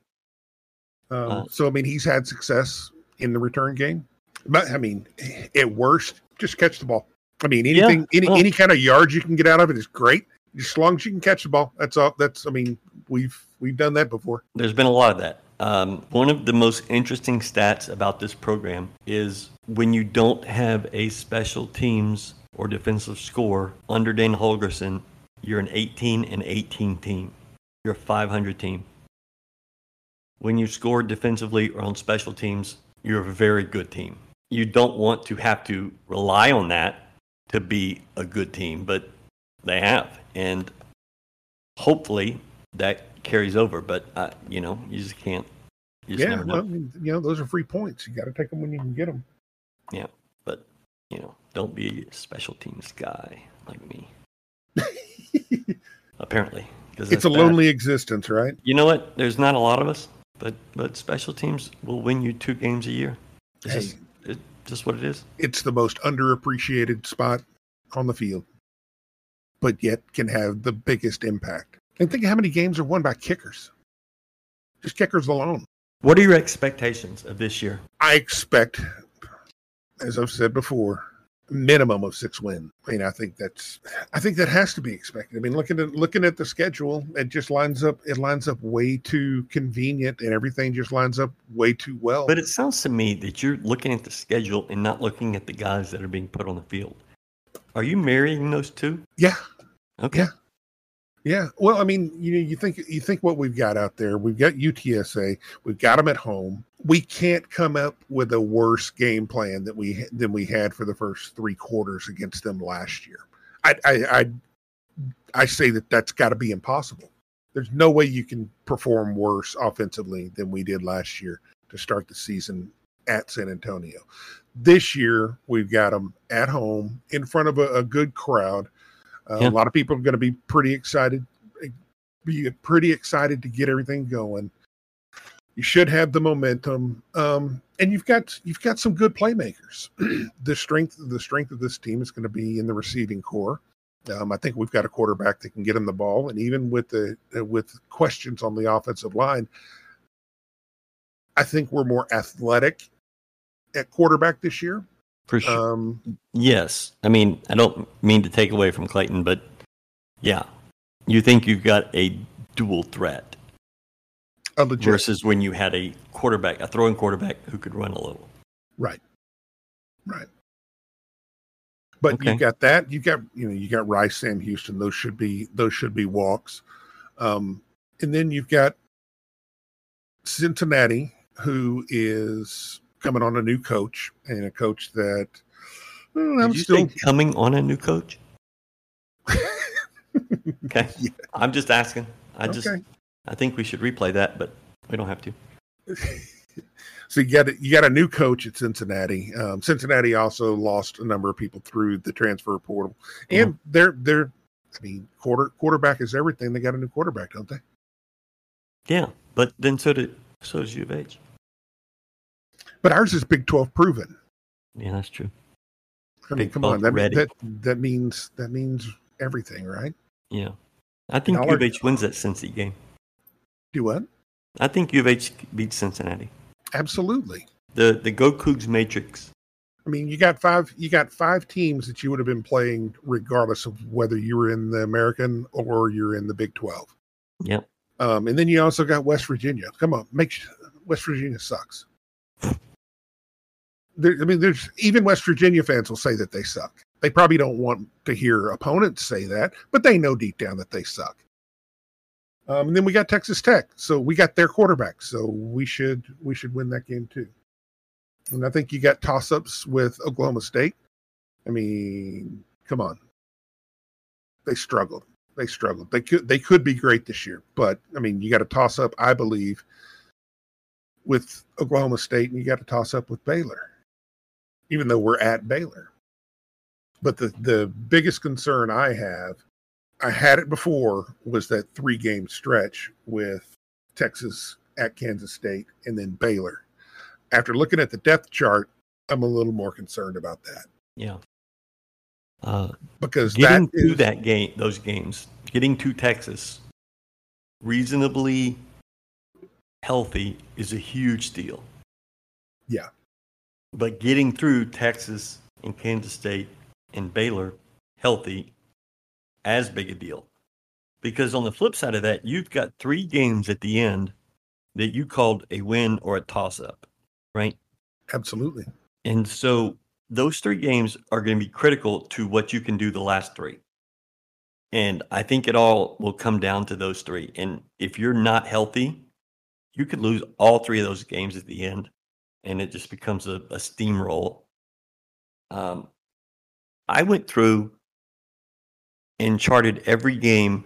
[1.10, 4.06] Um, Uh, so I mean, he's had success in the return game.
[4.46, 5.06] But I mean,
[5.54, 7.08] at worst, just catch the ball.
[7.44, 9.70] I mean, Yeah, anything, any well- any kind of yards you can get out of
[9.70, 10.26] it is great.
[10.58, 12.14] As long as you can catch the ball, that's all.
[12.18, 14.44] That's I mean, we've we've done that before.
[14.54, 15.40] There's been a lot of that.
[15.60, 20.88] Um, one of the most interesting stats about this program is when you don't have
[20.92, 25.02] a special teams or defensive score under Dana Holgorsen,
[25.40, 27.32] you're an 18 and 18 team.
[27.84, 28.84] You're a 500 team.
[30.38, 34.18] When you score defensively or on special teams, you're a very good team.
[34.50, 37.06] You don't want to have to rely on that
[37.48, 39.08] to be a good team, but
[39.64, 40.18] they have.
[40.34, 40.70] And
[41.78, 42.40] hopefully
[42.74, 43.80] that carries over.
[43.80, 45.46] But, uh, you know, you just can't.
[46.06, 46.54] You just yeah, never know.
[46.54, 48.08] well, I mean, you know, those are free points.
[48.08, 49.24] You got to take them when you can get them.
[49.92, 50.06] Yeah,
[50.44, 50.64] but
[51.10, 54.08] you know, don't be a special teams guy like me.
[56.18, 58.54] Apparently, because it's a lonely existence, right?
[58.64, 59.16] You know what?
[59.16, 62.86] There's not a lot of us, but but special teams will win you two games
[62.86, 63.16] a year.
[63.64, 63.80] It's Hey.
[63.80, 65.24] just it's just what it is.
[65.38, 67.42] It's the most underappreciated spot
[67.92, 68.44] on the field,
[69.62, 71.78] but yet can have the biggest impact.
[71.98, 73.70] And think of how many games are won by kickers.
[74.82, 75.64] Just kickers alone.
[76.02, 77.80] What are your expectations of this year?
[78.00, 78.80] I expect,
[80.00, 81.04] as I've said before,
[81.48, 82.72] minimum of six wins.
[82.88, 83.78] I mean, I think that's,
[84.12, 85.36] I think that has to be expected.
[85.36, 88.00] I mean, looking at looking at the schedule, it just lines up.
[88.04, 92.26] It lines up way too convenient, and everything just lines up way too well.
[92.26, 95.46] But it sounds to me that you're looking at the schedule and not looking at
[95.46, 96.96] the guys that are being put on the field.
[97.74, 99.02] Are you marrying those two?
[99.16, 99.34] yeah,
[100.02, 100.20] Okay.
[100.20, 100.28] Yeah.
[101.24, 104.18] Yeah, well, I mean, you you think you think what we've got out there.
[104.18, 105.38] We've got UTSA.
[105.62, 106.64] We've got them at home.
[106.84, 110.84] We can't come up with a worse game plan that we than we had for
[110.84, 113.20] the first three quarters against them last year.
[113.62, 114.30] I I I,
[115.34, 117.08] I say that that's got to be impossible.
[117.54, 122.08] There's no way you can perform worse offensively than we did last year to start
[122.08, 122.68] the season
[123.06, 124.00] at San Antonio.
[124.54, 128.68] This year, we've got them at home in front of a, a good crowd.
[129.30, 129.48] Uh, yeah.
[129.48, 131.24] A lot of people are going to be pretty excited,
[132.24, 134.50] be pretty excited to get everything going.
[135.54, 139.90] You should have the momentum, um, and you've got you've got some good playmakers.
[140.42, 143.60] the strength the strength of this team is going to be in the receiving core.
[144.12, 146.70] Um, I think we've got a quarterback that can get him the ball, and even
[146.70, 149.46] with the with questions on the offensive line,
[151.36, 152.88] I think we're more athletic
[153.74, 154.84] at quarterback this year.
[155.26, 155.72] For sure.
[155.72, 159.42] Um, yes, I mean I don't mean to take away from Clayton, but
[160.20, 160.44] yeah,
[161.06, 162.18] you think you've got a
[162.54, 163.36] dual threat
[164.56, 168.28] versus when you had a quarterback, a throwing quarterback who could run a little.
[168.78, 169.00] Right.
[170.06, 170.26] Right.
[172.00, 172.32] But okay.
[172.32, 172.90] you got that.
[172.90, 174.78] You've got you know you got Rice and Houston.
[174.78, 176.62] Those should be those should be walks.
[177.18, 177.62] Um,
[178.00, 178.76] and then you've got
[180.24, 185.28] Cincinnati, who is coming on a new coach and a coach that
[186.14, 188.18] well, I'm still coming on a new coach.
[190.66, 191.10] okay, yeah.
[191.34, 192.06] I'm just asking.
[192.36, 192.52] I okay.
[192.52, 192.68] just
[193.26, 194.52] I think we should replay that, but
[194.90, 195.32] we don't have to.
[197.08, 199.34] so you got you got a new coach at Cincinnati.
[199.34, 202.96] Um, Cincinnati also lost a number of people through the transfer portal,
[203.30, 203.70] and mm-hmm.
[203.70, 204.32] they're they're
[204.74, 206.52] I mean quarter quarterback is everything.
[206.52, 207.60] They got a new quarterback, don't they?
[208.88, 211.18] Yeah, but then so did so does U of H.
[212.82, 214.16] But ours is Big Twelve proven.
[214.76, 215.30] Yeah, that's true.
[216.30, 217.28] I mean, Big come on, that, that
[217.62, 218.88] that means that means
[219.20, 219.94] everything, right?
[220.30, 220.50] Yeah,
[221.10, 222.74] I think U of H wins that Cincy game.
[223.72, 224.02] Do what?
[224.60, 226.28] I think U of H beats Cincinnati.
[226.74, 227.46] Absolutely.
[227.74, 229.30] The the Go Coogs matrix.
[229.86, 232.94] I mean, you got five you got five teams that you would have been playing
[233.02, 236.94] regardless of whether you were in the American or you're in the Big Twelve.
[237.44, 237.68] Yep.
[237.98, 239.70] Um, and then you also got West Virginia.
[239.78, 240.40] Come on, make
[240.86, 241.86] West Virginia sucks.
[243.98, 246.82] I mean, there's even West Virginia fans will say that they suck.
[247.00, 250.70] They probably don't want to hear opponents say that, but they know deep down that
[250.70, 251.16] they suck.
[252.48, 256.04] Um, and then we got Texas Tech, so we got their quarterback, so we should
[256.20, 257.28] we should win that game too.
[258.30, 260.74] And I think you got toss ups with Oklahoma State.
[261.46, 262.98] I mean, come on,
[264.44, 265.04] they struggled.
[265.36, 265.90] They struggled.
[265.90, 268.78] They could they could be great this year, but I mean, you got a toss
[268.78, 269.64] up, I believe,
[271.04, 273.70] with Oklahoma State, and you got to toss up with Baylor,
[274.72, 275.90] even though we're at Baylor.
[277.02, 279.36] But the the biggest concern I have
[280.00, 283.54] I had it before was that three game stretch with
[283.94, 286.64] Texas at Kansas State and then Baylor.
[287.32, 288.70] After looking at the depth chart,
[289.10, 290.64] I'm a little more concerned about that.
[290.96, 291.18] Yeah.
[292.42, 296.60] Uh, because getting that to is, that game, those games, getting to Texas
[297.62, 298.56] reasonably
[299.82, 301.62] healthy is a huge deal.
[302.68, 302.88] Yeah.
[303.72, 306.48] But getting through Texas and Kansas State
[306.94, 307.54] and Baylor
[307.98, 308.52] healthy
[309.44, 310.26] as big a deal.
[311.00, 314.12] Because on the flip side of that, you've got three games at the end
[314.74, 316.86] that you called a win or a toss up,
[317.34, 317.56] right?
[318.12, 318.64] Absolutely.
[319.04, 319.76] And so
[320.10, 323.34] those three games are going to be critical to what you can do the last
[323.34, 323.58] three.
[324.70, 327.32] And I think it all will come down to those three.
[327.36, 329.04] And if you're not healthy,
[329.74, 331.90] you could lose all three of those games at the end,
[332.44, 334.42] and it just becomes a, a steamroll.
[335.50, 335.88] Um,
[336.88, 337.72] I went through
[339.18, 340.64] and charted every game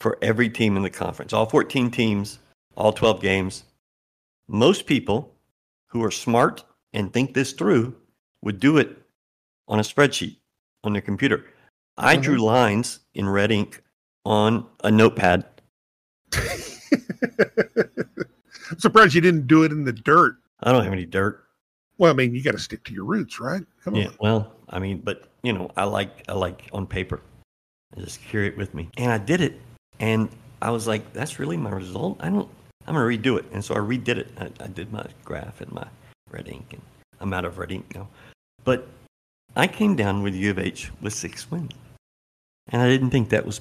[0.00, 2.38] for every team in the conference, all 14 teams,
[2.76, 3.64] all 12 games.
[4.48, 5.34] Most people
[5.86, 7.94] who are smart and think this through
[8.42, 8.96] would do it
[9.68, 10.36] on a spreadsheet
[10.82, 11.44] on their computer.
[11.96, 12.22] I mm-hmm.
[12.22, 13.82] drew lines in red ink
[14.24, 15.44] on a notepad.
[18.70, 20.36] I'm surprised you didn't do it in the dirt.
[20.62, 21.44] I don't have any dirt.
[21.98, 23.62] Well, I mean, you got to stick to your roots, right?
[23.84, 24.16] Come yeah, on.
[24.20, 27.20] Well, I mean, but you know, I like I like on paper.
[27.96, 28.88] I just carry it with me.
[28.96, 29.60] And I did it.
[29.98, 30.28] And
[30.62, 32.18] I was like, that's really my result.
[32.20, 32.48] I don't,
[32.86, 33.46] I'm going to redo it.
[33.52, 34.30] And so I redid it.
[34.38, 35.86] I, I did my graph and my
[36.30, 36.66] red ink.
[36.72, 36.82] And
[37.20, 38.08] I'm out of red ink now.
[38.62, 38.86] But
[39.56, 41.72] I came down with U of H with six wins.
[42.68, 43.60] And I didn't think that was,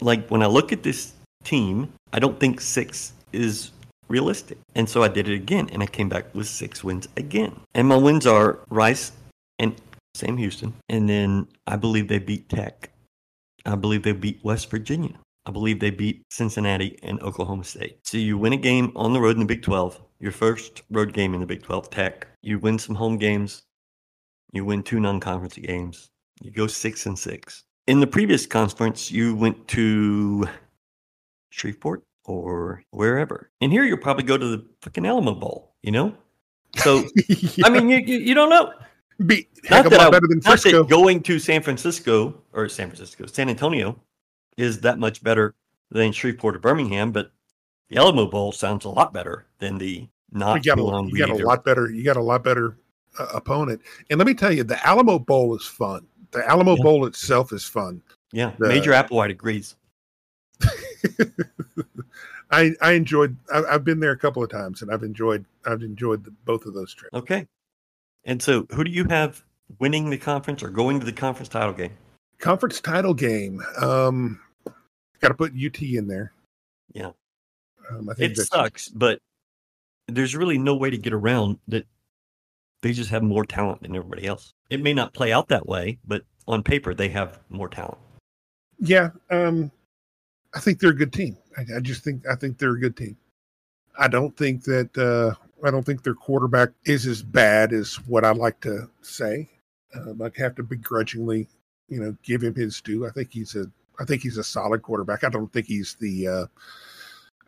[0.00, 3.70] like, when I look at this team, I don't think six is
[4.08, 4.58] realistic.
[4.74, 5.68] And so I did it again.
[5.72, 7.60] And I came back with six wins again.
[7.74, 9.12] And my wins are Rice
[9.58, 9.74] and
[10.14, 10.74] Sam Houston.
[10.88, 12.90] And then I believe they beat Tech
[13.68, 15.14] I believe they beat West Virginia.
[15.44, 17.98] I believe they beat Cincinnati and Oklahoma State.
[18.04, 21.12] So you win a game on the road in the Big 12, your first road
[21.12, 22.26] game in the Big 12 Tech.
[22.42, 23.62] You win some home games.
[24.52, 26.08] You win two non-conference games.
[26.40, 27.64] You go six and six.
[27.86, 30.48] In the previous conference, you went to
[31.50, 33.50] Shreveport or wherever.
[33.60, 36.14] And here you'll probably go to the fucking Alamo Bowl, you know?
[36.76, 37.66] So, Yeah.
[37.66, 38.72] I mean, you, you, you don't know.
[39.26, 40.84] be a that I- better than not that Frisco.
[40.84, 43.98] going to San Francisco or San Francisco, San Antonio
[44.56, 45.54] is that much better
[45.90, 47.32] than Shreveport or Birmingham, but
[47.88, 51.30] the Alamo Bowl sounds a lot better than the not you got a, you got
[51.30, 51.90] a lot better.
[51.90, 52.76] You got a lot better
[53.18, 53.80] uh, opponent.
[54.10, 56.06] And let me tell you, the Alamo Bowl is fun.
[56.32, 56.82] The Alamo Yeah.
[56.82, 58.02] Bowl itself is fun.
[58.32, 59.76] Yeah, the- Major Applewhite agrees.
[62.50, 63.36] I I enjoyed.
[63.52, 65.44] I, I've been there a couple of times, and I've enjoyed.
[65.66, 67.14] I've enjoyed the, both of those trips.
[67.14, 67.46] Okay.
[68.24, 69.42] And so, who do you have
[69.78, 71.92] winning the conference or going to the conference title game?
[72.38, 73.62] Conference title game.
[73.80, 74.40] Um,
[75.20, 76.32] got to put UT in there.
[76.92, 77.10] Yeah.
[77.90, 79.20] Um, I think It sucks, but
[80.06, 81.86] there's really no way to get around that.
[82.80, 84.52] They just have more talent than everybody else.
[84.70, 87.98] It may not play out that way, but on paper, they have more talent.
[88.78, 89.10] Yeah.
[89.30, 89.72] Um,
[90.54, 91.36] I think they're a good team.
[91.56, 93.16] I, I just think I think they're a good team.
[93.98, 95.34] I don't think that uh,
[95.66, 99.48] I don't think their quarterback is as bad as what I like to say.
[99.94, 101.48] Um, I have to begrudgingly,
[101.88, 103.06] you know, give him his due.
[103.06, 105.24] I think he's a I think he's a solid quarterback.
[105.24, 106.46] I don't think he's the uh,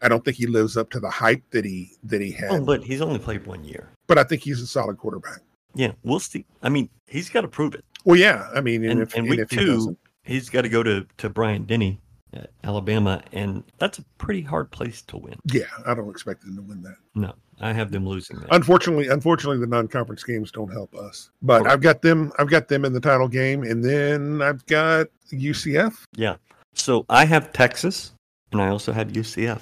[0.03, 2.51] I don't think he lives up to the hype that he that he had.
[2.51, 3.89] Oh, but he's only played one year.
[4.07, 5.41] but I think he's a solid quarterback.
[5.75, 6.45] Yeah, we'll see.
[6.63, 7.85] I mean, he's got to prove it.
[8.05, 8.49] Well, yeah.
[8.53, 10.83] I mean, and, And, if, and and week if two, doesn't, he's got to go
[10.83, 12.01] to to Bryant Denny,
[12.37, 15.35] Uh, Alabama, and that's a pretty hard place to win.
[15.47, 16.95] yeah, I don't expect them to win that.
[17.17, 18.55] No, I have them losing that.
[18.55, 21.31] Unfortunately, unfortunately, the non-conference games don't help us.
[21.43, 21.73] But Correct.
[21.73, 22.33] I've got them.
[22.39, 26.05] I've got them in the title game, and then I've got UCF.
[26.15, 26.37] Yeah.
[26.75, 28.13] So I have Texas,
[28.53, 29.61] and I also have UCF,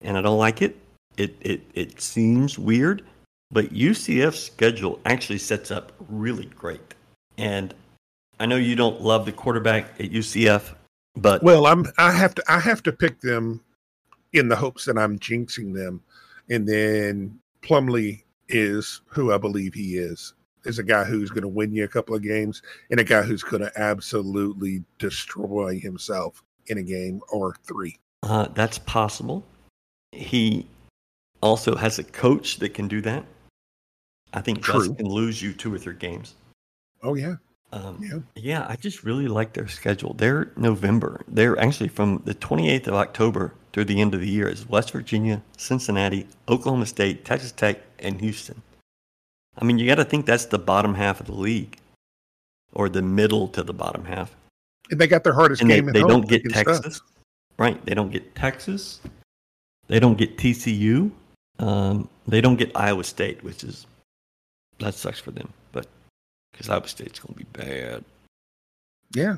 [0.00, 0.76] and I don't like it.
[1.18, 3.02] It it it seems weird,
[3.50, 6.94] but UCF's schedule actually sets up really great.
[7.36, 7.74] And
[8.40, 10.74] I know you don't love the quarterback at UCF,
[11.16, 11.86] but Well, I'm.
[11.98, 12.44] I have to.
[12.48, 13.60] I have to pick them
[14.32, 16.02] in the hopes that I'm jinxing them,
[16.50, 20.34] and then Plumlee is who I believe he is.
[20.64, 23.22] Is a guy who's going to win you a couple of games, and a guy
[23.22, 27.96] who's going to absolutely destroy himself in a game or three.
[28.24, 29.44] uh, that's possible.
[30.12, 30.66] He
[31.40, 33.24] also has a coach that can do that.
[34.32, 34.94] I think Gus True.
[34.94, 36.34] can lose you two or three games.
[37.02, 37.36] Oh yeah,
[37.72, 38.18] Um, yeah.
[38.34, 40.14] Yeah, I just really like their schedule.
[40.14, 41.22] They're November.
[41.28, 44.92] They're actually from the 28th of October through the end of the year is West
[44.92, 48.62] Virginia, Cincinnati, Oklahoma State, Texas Tech, and Houston.
[49.58, 51.76] I mean, you got to think that's the bottom half of the league,
[52.72, 54.34] or the middle to the bottom half.
[54.90, 55.92] And they got their hardest And they, game.
[55.92, 56.52] they home don't get us.
[56.52, 57.00] Texas,
[57.58, 57.84] right?
[57.84, 59.00] They don't get Texas.
[59.88, 61.10] They don't get TCU.
[61.58, 63.86] Um, they don't get Iowa State, which is
[64.78, 65.86] that sucks for them, but
[66.56, 68.04] because Iowa State's going to be bad.
[69.14, 69.36] Yeah.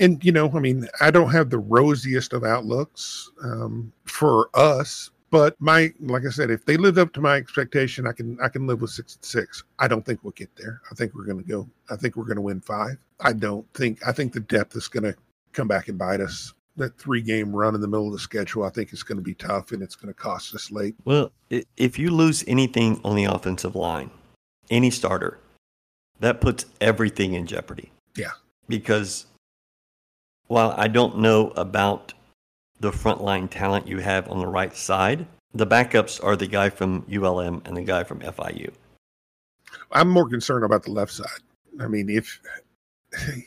[0.00, 5.10] And, you know, I mean, I don't have the rosiest of outlooks um, for us,
[5.30, 8.48] but my, like I said, if they lived up to my expectation, I can, I
[8.48, 9.64] can live with six and six.
[9.78, 10.80] I don't think we'll get there.
[10.90, 12.96] I think we're going to go, I think we're going to win five.
[13.20, 15.14] I don't think, I think the depth is going to
[15.52, 16.52] come back and bite us.
[16.78, 19.22] That three game run in the middle of the schedule, I think is going to
[19.22, 20.94] be tough and it's going to cost us late.
[21.06, 24.10] Well, if you lose anything on the offensive line,
[24.68, 25.38] any starter,
[26.20, 27.90] that puts everything in jeopardy.
[28.16, 28.30] Yeah.
[28.68, 29.26] Because
[30.48, 32.14] while I don't know about
[32.80, 37.04] the frontline talent you have on the right side, the backups are the guy from
[37.10, 38.70] ULM and the guy from FIU.
[39.92, 41.40] I'm more concerned about the left side.
[41.80, 42.40] I mean, if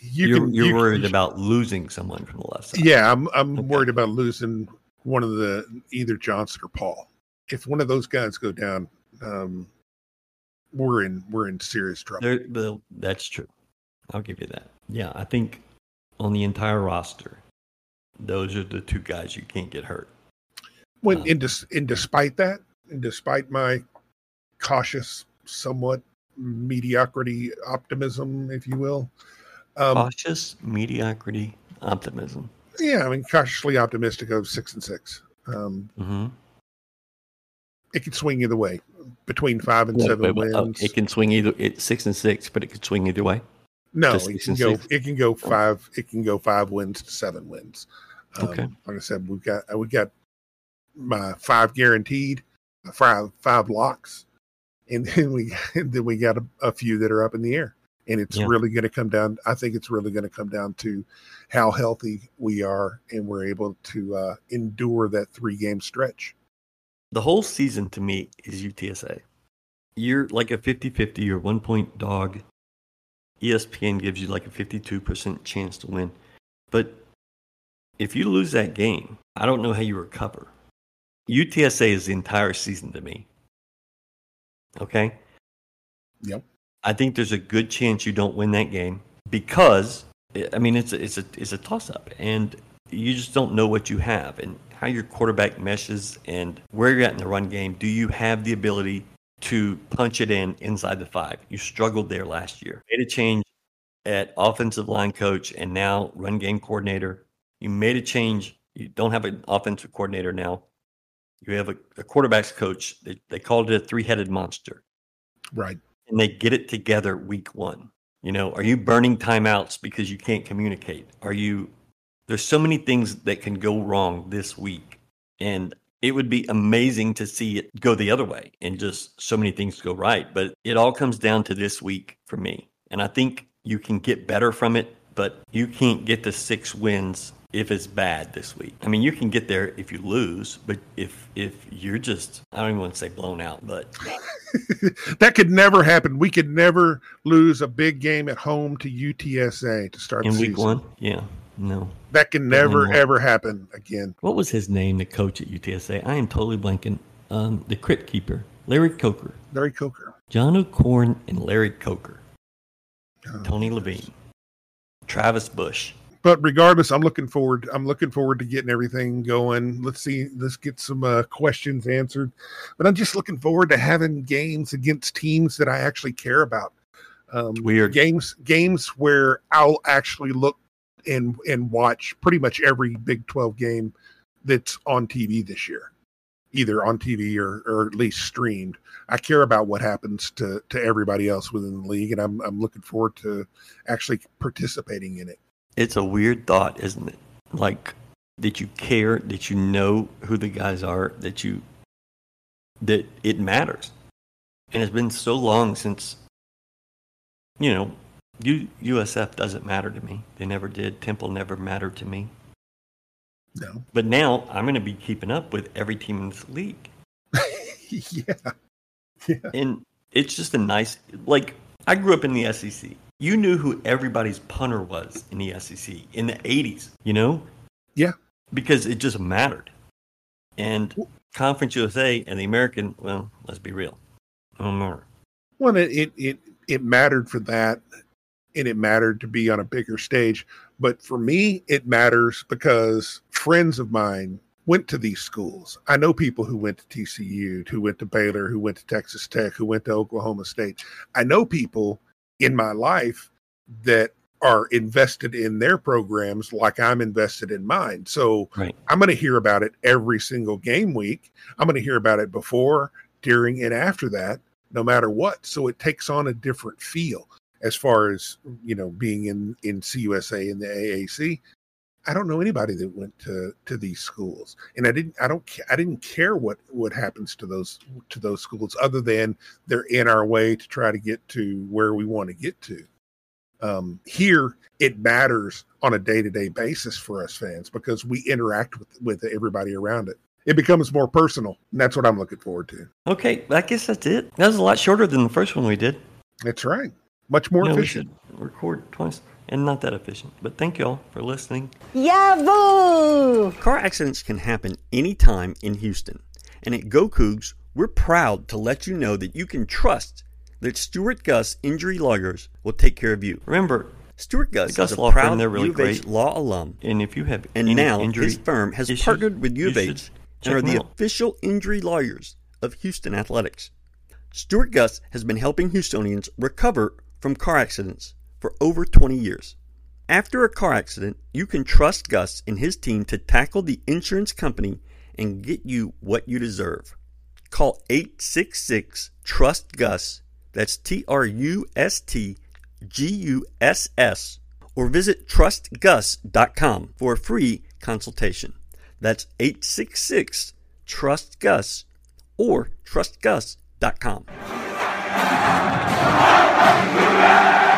[0.02, 2.84] you You are can, you're you can- worried about losing someone from the left side.
[2.86, 3.68] Yeah, I'm I'm Okay.
[3.68, 4.68] worried about losing
[5.04, 7.08] one of the either Johnson or Paul.
[7.50, 8.88] If one of those guys go down,
[9.22, 9.68] um,
[10.74, 12.40] we're in we're in serious trouble.
[12.50, 13.48] There, that's true.
[14.12, 14.70] I'll give you that.
[14.88, 15.62] Yeah, I think
[16.20, 17.40] on the entire roster,
[18.20, 20.10] those are the two guys you can't get hurt.
[21.02, 23.82] When um, and, dis, and despite that, and despite my
[24.60, 26.02] cautious, somewhat
[26.38, 29.10] mediocrity optimism, if you will,
[29.78, 32.50] um, Cautious mediocrity optimism.
[32.80, 35.22] yeah, I mean cautiously optimistic of six and six.
[35.48, 36.28] Um, hmm
[37.94, 38.80] it could swing either way
[39.26, 40.82] between five and seven wins.
[40.82, 43.42] it can swing either it's six and six, but it could swing either way.
[43.94, 44.76] No, it can go.
[44.76, 44.88] six?
[44.92, 45.90] It can go five.
[45.96, 47.88] It can go five wins to seven wins.
[48.38, 48.68] Um, Okay.
[48.86, 50.12] Like I said, we've got we got
[50.96, 52.44] my five guaranteed,
[52.94, 54.26] five five locks,
[54.90, 57.56] and then we and then we got a, a few that are up in the
[57.56, 57.76] air.
[58.08, 58.46] And it's Yeah.
[58.48, 59.38] really going to come down.
[59.46, 61.06] I think it's really going to come down to
[61.48, 66.36] how healthy we are and we're able to uh, endure that three game stretch.
[67.12, 69.22] The whole season to me is UTSA.
[69.96, 72.40] You're like a 50 50, you're one point dog.
[73.42, 76.12] ESPN gives you like a 52% chance to win.
[76.72, 76.94] But
[77.98, 80.48] if you lose that game, I don't know how you recover.
[81.30, 83.28] UTSA is the entire season to me.
[84.82, 85.14] Okay?
[86.24, 86.44] Yep.
[86.84, 90.06] I think there's a good chance you don't win that game because
[90.54, 92.56] I mean it's a, it's a it's a toss up and
[92.90, 97.02] you just don't know what you have and how your quarterback meshes and where you're
[97.04, 97.74] at in the run game.
[97.74, 99.06] Do you have the ability
[99.42, 101.38] to punch it in inside the five?
[101.50, 102.82] You struggled there last year.
[102.90, 103.44] Made a change
[104.06, 107.26] at offensive line coach and now run game coordinator.
[107.60, 108.58] You made a change.
[108.74, 110.64] You don't have an offensive coordinator now.
[111.42, 113.02] You have a, a quarterbacks coach.
[113.04, 114.84] They, they called it a three headed monster
[115.54, 115.78] Right.
[116.08, 117.90] and they get it together week one.
[118.24, 121.10] You know, are you burning timeouts because you can't communicate?
[121.22, 121.70] Are you
[122.30, 125.00] there's so many things that can go wrong this week.
[125.40, 125.74] And
[126.04, 129.52] it would be amazing to see it go the other way and just so many
[129.52, 130.32] things go right.
[130.32, 132.70] But it all comes down to this week for me.
[132.92, 136.76] And I think you can get better from it, but you can't get the six
[136.76, 138.76] wins if it's bad this week.
[138.84, 142.58] I mean, you can get there if you lose, but if if you're just I
[142.58, 143.92] don't even want to say blown out, but
[145.20, 146.20] that could never happen.
[146.20, 150.40] We could never lose a big game at home to UTSA to start in the
[150.40, 150.64] week season.
[150.64, 151.22] one, yeah,
[151.60, 151.90] no.
[152.12, 152.96] That can never not.
[152.96, 154.16] ever happen again.
[154.22, 156.06] What was his name, the coach at UTSA?
[156.06, 156.98] I am totally blanking.
[157.32, 160.16] Um, the crypt keeper, Larry Coker, Larry Coker.
[160.30, 162.20] John O'Corn, and Larry Coker,
[163.32, 164.12] Oh, Tony Levine,
[165.06, 165.94] Travis Bush.
[166.22, 167.70] But regardless, I'm looking forward.
[167.72, 169.82] I'm looking forward to getting everything going.
[169.82, 170.28] Let's see.
[170.36, 172.32] Let's get some uh, questions answered.
[172.78, 176.74] But I'm just looking forward to having games against teams that I actually care about.
[177.32, 177.94] Um, Weird.
[177.94, 180.58] games, games where I'll actually look
[181.10, 183.94] and and watch pretty much every Big 12 game
[184.46, 185.92] that's on TV this year,
[186.52, 188.78] either on TV or or at least streamed.
[189.10, 192.60] I care about what happens to to everybody else within the league, and I'm I'm
[192.60, 193.46] looking forward to
[193.88, 195.40] actually participating in it.
[195.76, 197.20] It's a weird thought, isn't it?
[197.52, 197.94] Like
[198.38, 201.62] that you care, that you know who the guys are, that you
[202.82, 203.92] that it matters.
[204.72, 206.16] And it's been so long since
[207.60, 207.92] you know,
[208.44, 210.24] U, USF doesn't matter to me.
[210.38, 211.02] They never did.
[211.02, 212.28] Temple never mattered to me.
[213.56, 216.90] No, But now I'm going to be keeping up with every team in this league.
[217.90, 218.34] yeah,
[219.28, 219.82] yeah, And
[220.12, 221.56] it's just a nice, like,
[221.88, 222.92] I grew up in the SEC.
[223.20, 227.42] You knew who everybody's punter was in the SEC in the 80s, you know?
[227.96, 228.14] Yeah.
[228.54, 229.72] Because it just mattered.
[230.58, 230.96] And
[231.34, 233.98] Conference USA and the American, well, let's be real.
[234.60, 235.04] no more.
[235.58, 237.82] Well, it, it it it mattered for that,
[238.56, 240.46] and it mattered to be on a bigger stage.
[240.80, 245.80] But for me, it matters because friends of mine went to these schools.
[245.88, 249.28] I know people who went to TCU, who went to Baylor, who went to Texas
[249.28, 250.84] Tech, who went to Oklahoma State.
[251.16, 252.00] I know people
[252.40, 253.32] in my life
[253.84, 258.06] that are invested in their programs like I'm invested in mine.
[258.06, 258.76] So Right.
[258.88, 261.34] I'm going to hear about it every single game week.
[261.58, 262.92] I'm going to hear about it before,
[263.22, 264.40] during, and after that,
[264.72, 265.46] no matter what.
[265.46, 267.28] So it takes on a different feel
[267.62, 271.40] as far as you know being in in CUSA and the AAC.
[272.08, 275.16] I don't know anybody that went to to these schools, and I didn't.
[275.22, 275.44] I don't.
[275.70, 277.80] I didn't care what what happens to those
[278.10, 279.38] to those schools, other than
[279.68, 282.84] they're in our way to try to get to where we want to get to.
[283.62, 288.24] Um, here, it matters on a day to day basis for us fans because we
[288.28, 290.18] interact with with everybody around it.
[290.46, 292.88] It becomes more personal, and that's what I'm looking forward to.
[293.08, 294.34] Okay, I guess that's it.
[294.38, 296.00] That was a lot shorter than the first one we did.
[296.44, 296.92] That's right.
[297.30, 298.10] Much more You know, we efficient.
[298.30, 300.34] should record twice and not that efficient.
[300.42, 301.70] But thank y'all for listening.
[301.94, 303.52] Yahoo!
[303.54, 306.20] Car accidents can happen anytime in Houston.
[306.64, 310.24] And at Go Coogs, we're proud to let you know that you can trust
[310.60, 313.40] that Stewart Guss Injury Lawyers will take care of you.
[313.46, 316.06] Remember, Stewart Guss, Guss is a Law Firm, proud they're really U of H great.
[316.12, 316.78] law alum.
[316.82, 319.70] And if you have And any now injury his firm has issues, partnered with U
[319.70, 320.12] of H
[320.44, 320.92] and are the out.
[320.94, 323.72] official injury lawyers of Houston Athletics.
[324.34, 329.56] Stewart Guss has been helping Houstonians recover from car accidents for over 20 years.
[330.08, 334.32] After a car accident, you can trust Guss and his team to tackle the insurance
[334.32, 334.80] company
[335.18, 336.96] and get you what you deserve.
[337.52, 340.22] Call 866 Trust Guss,
[340.54, 342.38] that's T R U S T
[342.88, 344.40] G U S S,
[344.76, 348.54] or visit trustguss.com for a free consultation.
[349.00, 350.54] That's 866
[350.86, 351.86] Trust Guss
[352.38, 354.26] or trustguss.com.
[356.10, 357.69] هيا هيا